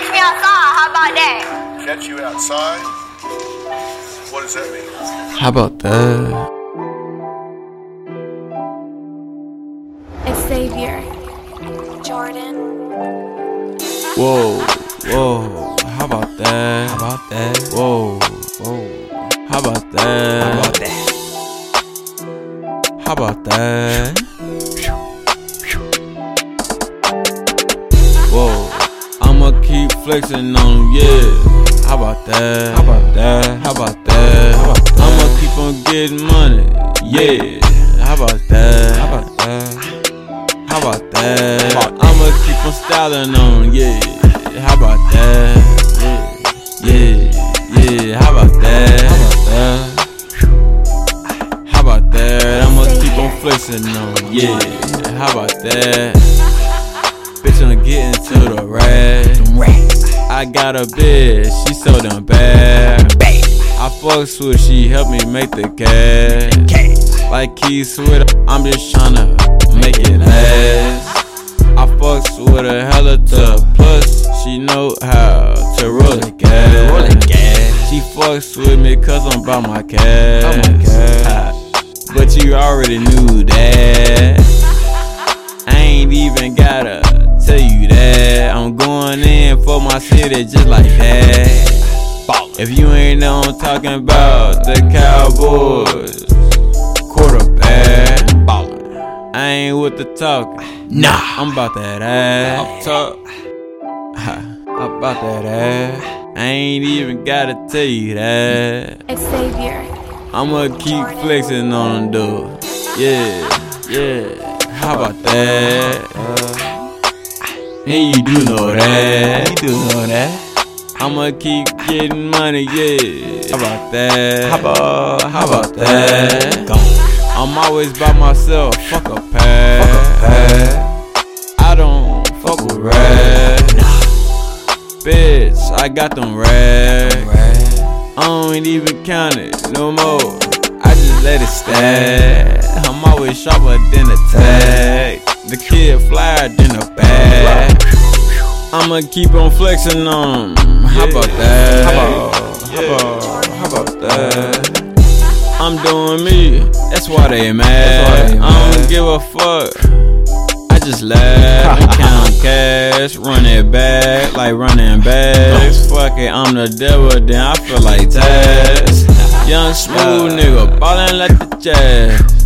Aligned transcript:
catch 0.00 0.12
me 0.12 0.18
outside. 0.18 0.72
How 0.76 0.88
about 0.90 1.14
that? 1.14 1.42
Catch 1.84 2.06
you 2.08 2.20
outside? 2.20 2.80
What 4.32 4.42
does 4.42 4.54
that 4.54 4.72
mean? 4.72 4.84
How 5.38 5.48
about 5.48 5.78
that? 5.80 6.50
Xavier. 10.48 11.02
Jordan. 12.02 12.56
Whoa, 14.16 14.60
whoa. 15.04 15.76
How 15.86 16.04
about 16.06 16.36
that? 16.38 16.90
How 16.90 16.96
about 16.96 17.30
that? 17.30 17.58
Whoa, 17.72 18.18
whoa. 18.60 18.88
How 19.48 19.58
about 19.58 19.92
that? 19.92 20.42
How 20.42 20.60
about 20.60 20.74
that? 20.80 21.06
How 23.04 23.12
about 23.12 23.44
that? 23.44 24.29
Flexing 30.04 30.56
on 30.56 30.76
'em, 30.76 30.92
yeah. 30.92 31.86
How 31.86 31.96
about 31.96 32.24
that? 32.26 32.74
How 32.76 32.82
about 32.82 33.14
that? 33.14 33.44
How 33.64 33.72
about 33.72 34.04
that? 34.04 34.54
How 34.54 34.70
about 34.70 34.84
that? 34.96 35.00
I'ma 35.00 35.26
keep 35.40 35.58
on 35.58 35.82
getting 35.84 36.24
money, 36.26 36.66
yeah. 37.04 37.60
How 38.02 38.14
about 38.14 38.40
that? 38.48 38.96
How 38.96 39.06
about 39.08 39.38
that? 39.38 39.68
How 40.68 40.78
about 40.78 41.10
that? 41.12 41.72
How 41.72 41.80
about 41.80 42.00
that? 42.00 42.04
I'ma 42.06 42.26
keep 42.46 42.64
on 42.64 42.72
styling 42.72 43.34
on, 43.34 43.64
'em, 43.64 43.74
yeah. 43.74 44.00
How 44.60 44.74
about 44.74 45.00
that? 45.12 45.56
Yeah, 46.82 47.16
yeah, 47.74 48.02
yeah. 48.02 48.18
How 48.22 48.30
about 48.32 48.52
that? 48.62 49.00
How 49.02 49.16
about 49.16 49.44
that? 49.48 49.80
How 51.72 51.80
about 51.80 52.04
that? 52.12 52.62
I'ma 52.66 52.84
keep 53.02 53.18
on 53.18 53.30
flexing 53.42 53.86
on, 53.96 54.16
'em, 54.16 54.32
yeah. 54.32 54.58
How 55.18 55.30
about 55.32 55.52
that? 55.62 56.16
Bitch, 57.42 57.60
I'm 57.62 57.82
getting 57.82 58.14
to 58.28 58.38
the 58.54 58.62
rag. 58.66 59.89
I 60.40 60.46
got 60.46 60.74
a 60.74 60.84
bitch, 60.84 61.68
she 61.68 61.74
so 61.74 62.00
damn 62.00 62.24
bad. 62.24 63.02
I 63.22 63.90
fucks 64.00 64.40
with, 64.40 64.58
she 64.58 64.88
help 64.88 65.10
me 65.10 65.22
make 65.26 65.50
the 65.50 65.68
cash. 65.76 67.30
Like 67.30 67.56
Keith 67.56 67.88
Sweat, 67.88 68.34
I'm 68.48 68.64
just 68.64 68.94
tryna 68.94 69.36
make 69.82 69.98
it 69.98 70.16
last. 70.16 71.60
I 71.76 71.86
fucks 71.98 72.38
with 72.38 72.64
a 72.64 72.86
hella 72.86 73.18
tough, 73.18 73.60
plus 73.74 74.24
she 74.42 74.58
know 74.58 74.96
how 75.02 75.52
to 75.76 75.90
roll 75.90 76.16
the 76.16 76.34
gas. 76.38 77.90
She 77.90 78.00
fucks 78.00 78.56
with 78.56 78.80
me 78.80 78.96
cause 78.96 79.26
I'm 79.34 79.42
about 79.42 79.68
my 79.68 79.82
cash. 79.82 80.64
Ha. 81.26 81.52
But 82.14 82.42
you 82.42 82.54
already 82.54 82.96
knew 82.96 83.44
that. 83.44 84.49
For 89.70 89.80
my 89.80 90.00
city 90.00 90.42
just 90.42 90.66
like 90.66 90.90
that. 90.98 92.26
If 92.58 92.76
you 92.76 92.88
ain't 92.88 93.20
know 93.20 93.40
I'm 93.40 93.56
talking 93.56 93.94
about 93.94 94.64
the 94.64 94.74
Cowboys 94.90 96.24
quarterback. 97.12 98.18
I 99.32 99.46
ain't 99.46 99.78
with 99.78 99.96
the 99.96 100.06
talk. 100.16 100.48
Nah, 100.90 101.20
I'm 101.38 101.52
about 101.52 101.74
that 101.74 102.02
ass. 102.02 102.84
Up 102.88 103.16
top. 103.16 103.18
I'm 104.66 104.92
about 104.98 105.20
that 105.22 105.44
ass. 105.44 106.36
I 106.36 106.46
ain't 106.46 106.84
even 106.84 107.22
gotta 107.22 107.54
tell 107.70 107.84
you 107.84 108.14
that. 108.14 109.04
Xavier. 109.08 109.86
I'ma 110.32 110.76
keep 110.78 111.06
flexing 111.22 111.72
on 111.72 112.10
them, 112.10 112.58
dude. 112.58 112.64
Yeah, 112.98 113.88
yeah. 113.88 114.72
How 114.72 114.94
about 114.96 115.22
that? 115.22 116.59
And 117.86 118.16
you 118.16 118.22
do 118.22 118.44
know 118.44 118.74
that. 118.74 119.48
You 119.48 119.56
do 119.68 119.72
know 119.72 120.06
that. 120.06 120.46
I'ma 121.00 121.30
keep 121.38 121.66
getting 121.88 122.30
money, 122.30 122.62
yeah. 122.62 123.48
How 123.50 123.56
about 123.56 123.92
that? 123.92 124.50
How 124.50 124.58
about, 124.58 125.22
how 125.30 125.46
about 125.46 125.74
that? 125.76 126.70
I'm 127.36 127.56
always 127.56 127.98
by 127.98 128.12
myself, 128.12 128.76
fuck 128.90 129.08
a 129.08 129.20
pad. 129.32 129.84
I 131.58 131.74
don't 131.74 132.26
fuck 132.42 132.60
with 132.60 132.76
rap. 132.76 133.60
Bitch, 135.02 135.58
I 135.80 135.88
got 135.88 136.14
them 136.14 136.36
racks. 136.36 137.80
I 138.18 138.22
don't 138.22 138.66
even 138.66 139.02
count 139.04 139.36
it 139.36 139.56
no 139.72 139.90
more. 139.90 140.20
I 140.82 140.92
just 140.92 141.24
let 141.24 141.40
it 141.40 141.46
stack. 141.46 142.86
I'm 142.86 143.02
always 143.06 143.40
sharper 143.40 143.78
than 143.90 144.10
a 144.10 144.16
tag. 144.30 145.19
The 145.48 145.56
kid 145.56 146.00
flyer 146.02 146.48
than 146.48 146.76
a 146.76 146.94
bag. 146.94 147.76
I'ma 148.72 149.00
keep 149.10 149.32
on 149.34 149.50
flexing 149.50 150.06
on. 150.06 150.54
How 150.56 151.08
about 151.08 151.26
that? 151.26 151.84
How 151.84 151.92
about, 151.92 152.62
how 152.68 152.84
about, 152.84 153.46
how 153.46 153.66
about 153.66 154.00
that? 154.00 154.80
I'm 155.58 155.76
doing 155.82 156.24
me, 156.24 156.58
that's 156.90 157.08
why 157.08 157.28
they 157.28 157.52
mad. 157.52 158.38
I 158.40 158.72
don't 158.72 158.88
give 158.88 159.04
a 159.04 159.18
fuck. 159.18 159.72
I 160.70 160.78
just 160.78 161.02
laugh 161.02 161.80
and 161.80 161.90
count 161.90 162.42
cash, 162.42 163.16
run 163.16 163.44
it 163.46 163.70
back 163.72 164.34
like 164.34 164.54
running 164.54 165.00
bags. 165.00 165.86
Fuck 165.90 166.18
it, 166.18 166.30
I'm 166.30 166.54
the 166.54 166.68
devil, 166.68 167.10
then 167.10 167.40
I 167.40 167.54
feel 167.54 167.80
like 167.82 168.08
Taz. 168.08 169.06
Young 169.48 169.74
smooth 169.74 170.32
nigga, 170.38 170.78
ballin' 170.78 171.18
like 171.18 171.38
the 171.38 171.56
jazz. 171.56 172.39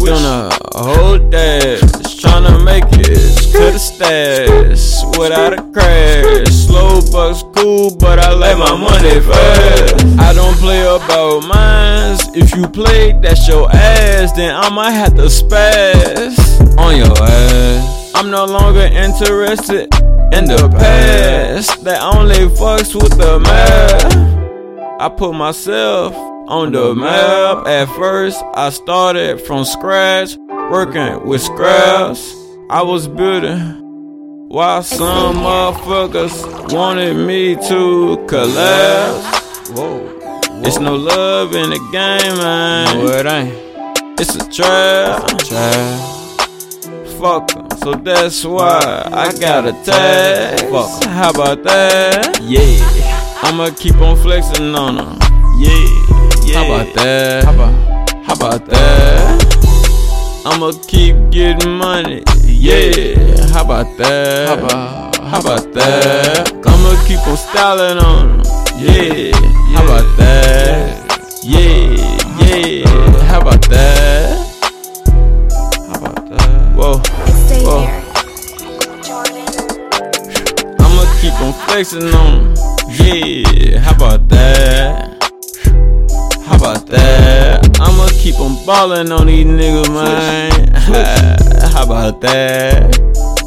Doing 0.00 0.24
a 0.24 0.50
whole 0.74 1.18
dash, 1.18 1.80
tryna 2.20 2.64
make 2.64 2.84
it 2.84 3.52
to 3.52 3.70
the 3.70 3.78
stash 3.78 5.04
without 5.18 5.52
a 5.52 5.62
crash. 5.72 6.48
Slow 6.48 7.00
bucks 7.12 7.44
cool, 7.54 7.94
but 7.96 8.18
I 8.18 8.32
like 8.32 8.58
my 8.58 8.76
money 8.76 9.20
fast. 9.20 10.04
I 10.18 10.32
don't 10.32 10.56
play 10.56 10.80
about 10.82 11.46
mines. 11.46 12.20
If 12.34 12.56
you 12.56 12.66
play, 12.66 13.12
that's 13.20 13.46
your 13.46 13.70
ass. 13.70 14.32
Then 14.32 14.54
I 14.54 14.70
might 14.70 14.92
have 14.92 15.14
to 15.16 15.28
spaz 15.28 16.78
on 16.78 16.96
your 16.96 17.12
ass. 17.22 18.12
I'm 18.14 18.30
no 18.30 18.46
longer 18.46 18.80
interested 18.80 19.92
in 20.32 20.46
the 20.46 20.68
past. 20.72 21.84
That 21.84 22.02
only 22.02 22.48
fucks 22.56 22.94
with 22.94 23.16
the 23.18 23.38
math. 23.38 25.00
I 25.00 25.08
put 25.08 25.34
myself 25.34 26.29
on 26.50 26.72
the 26.72 26.94
map. 26.94 27.66
At 27.66 27.86
first, 27.96 28.42
I 28.54 28.70
started 28.70 29.40
from 29.40 29.64
scratch, 29.64 30.36
working 30.70 31.24
with 31.26 31.42
scraps. 31.42 32.34
I 32.68 32.82
was 32.82 33.06
building 33.08 33.78
while 34.48 34.82
some 34.82 35.36
motherfuckers 35.36 36.72
wanted 36.72 37.16
me 37.16 37.54
to 37.68 38.16
collapse. 38.28 39.70
Whoa. 39.70 40.06
It's 40.62 40.78
no 40.78 40.96
love 40.96 41.54
in 41.54 41.70
the 41.70 41.78
game, 41.92 42.36
man. 42.36 42.98
No, 42.98 43.06
it 43.06 43.26
ain't. 43.26 43.54
It's 44.20 44.34
a 44.34 44.44
trap. 44.50 45.30
Fuck 47.20 47.54
'em, 47.54 47.68
so 47.82 47.92
that's 47.94 48.44
why 48.44 49.02
I 49.12 49.32
got 49.38 49.66
a 49.66 49.72
tag. 49.84 50.60
Fuck 50.70 51.04
'em. 51.04 51.10
How 51.12 51.30
about 51.30 51.62
that? 51.64 52.40
Yeah. 52.42 52.76
I'ma 53.42 53.70
keep 53.76 53.96
on 54.00 54.16
flexing 54.16 54.74
on 54.74 54.96
them. 54.96 55.18
Yeah. 55.58 55.86
Yeah. 56.50 56.56
How 56.58 56.64
about 56.66 56.94
that? 56.94 57.44
How 57.44 57.52
about, 57.54 57.74
how 58.26 58.34
about 58.34 58.66
that? 58.66 60.42
I'ma 60.44 60.72
keep 60.88 61.16
getting 61.30 61.76
money. 61.78 62.22
Yeah. 62.44 63.46
How 63.52 63.64
about 63.64 63.86
that? 63.98 64.48
How 64.48 64.54
about, 64.58 65.16
how 65.16 65.40
about 65.40 65.72
that? 65.74 66.52
I'ma 66.66 67.04
keep 67.06 67.24
on 67.28 67.36
styling 67.36 67.98
on 67.98 68.38
them. 68.38 68.46
Yeah. 68.78 69.32
How 69.76 69.84
about 69.84 70.16
that? 70.18 71.40
Yeah. 71.44 71.94
Yeah. 72.42 73.22
How 73.26 73.40
about 73.42 73.62
that? 73.68 74.38
How 75.86 75.98
about 75.98 76.28
that? 76.30 76.76
Whoa. 76.76 77.00
Xavier. 77.46 78.02
Jordan. 79.06 79.46
I'ma 80.80 81.02
keep 81.20 81.36
on 81.40 81.52
flexing 81.66 82.12
on 82.12 82.30
'em. 82.40 82.54
Yeah, 82.90 83.78
how 83.78 83.94
about 83.94 84.28
that? 84.30 85.09
How 86.50 86.56
about 86.56 86.86
that? 86.88 87.78
I'ma 87.80 88.08
keep 88.18 88.40
on 88.40 88.56
ballin' 88.66 89.12
on 89.12 89.28
these 89.28 89.46
niggas, 89.46 89.88
man. 89.88 90.68
how 91.72 91.84
about 91.84 92.20
that? 92.22 92.92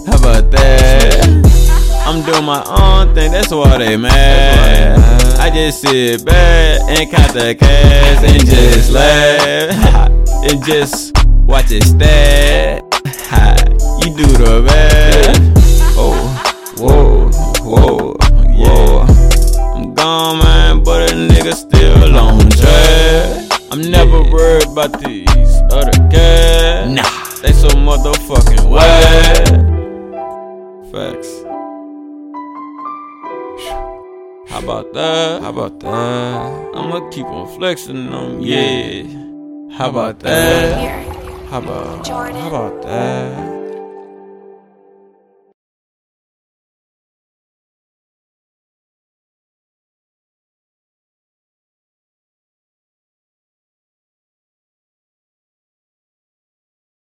How 0.07 0.17
about 0.17 0.49
that? 0.51 1.27
I'm 2.07 2.23
doing 2.23 2.45
my 2.45 2.63
own 2.63 3.13
thing, 3.13 3.33
that's 3.33 3.51
why 3.51 3.77
they 3.77 3.97
mad. 3.97 4.97
I 5.37 5.49
just 5.49 5.81
sit 5.81 6.25
back 6.25 6.79
and 6.89 7.11
count 7.11 7.33
the 7.33 7.53
cash 7.55 8.23
and 8.23 8.45
just 8.45 8.91
laugh 8.91 10.09
and 10.49 10.63
just 10.63 11.13
watch 11.45 11.71
it 11.71 11.83
stack. 11.83 12.83
you 14.05 14.15
do 14.15 14.25
the 14.37 14.63
best. 14.65 15.52
About 24.73 24.99
these 25.01 25.53
other 25.69 25.91
cats. 26.09 26.89
Nah, 26.89 27.41
they 27.43 27.53
so 27.53 27.67
motherfucking 27.77 28.65
wet. 28.73 29.47
Facts. 30.91 31.31
How 34.49 34.59
about 34.59 34.91
that? 34.93 35.43
How 35.43 35.49
about 35.49 35.79
that? 35.79 36.71
I'ma 36.73 37.07
keep 37.11 37.27
on 37.27 37.47
flexing 37.55 38.11
on 38.11 38.37
'em, 38.37 38.41
yeah. 38.41 39.03
How 39.77 39.89
about 39.89 40.19
that? 40.21 41.05
How 41.51 41.59
about 41.59 42.03
Jordan. 42.03 42.35
how 42.41 42.47
about 42.47 42.81
that? 42.81 43.52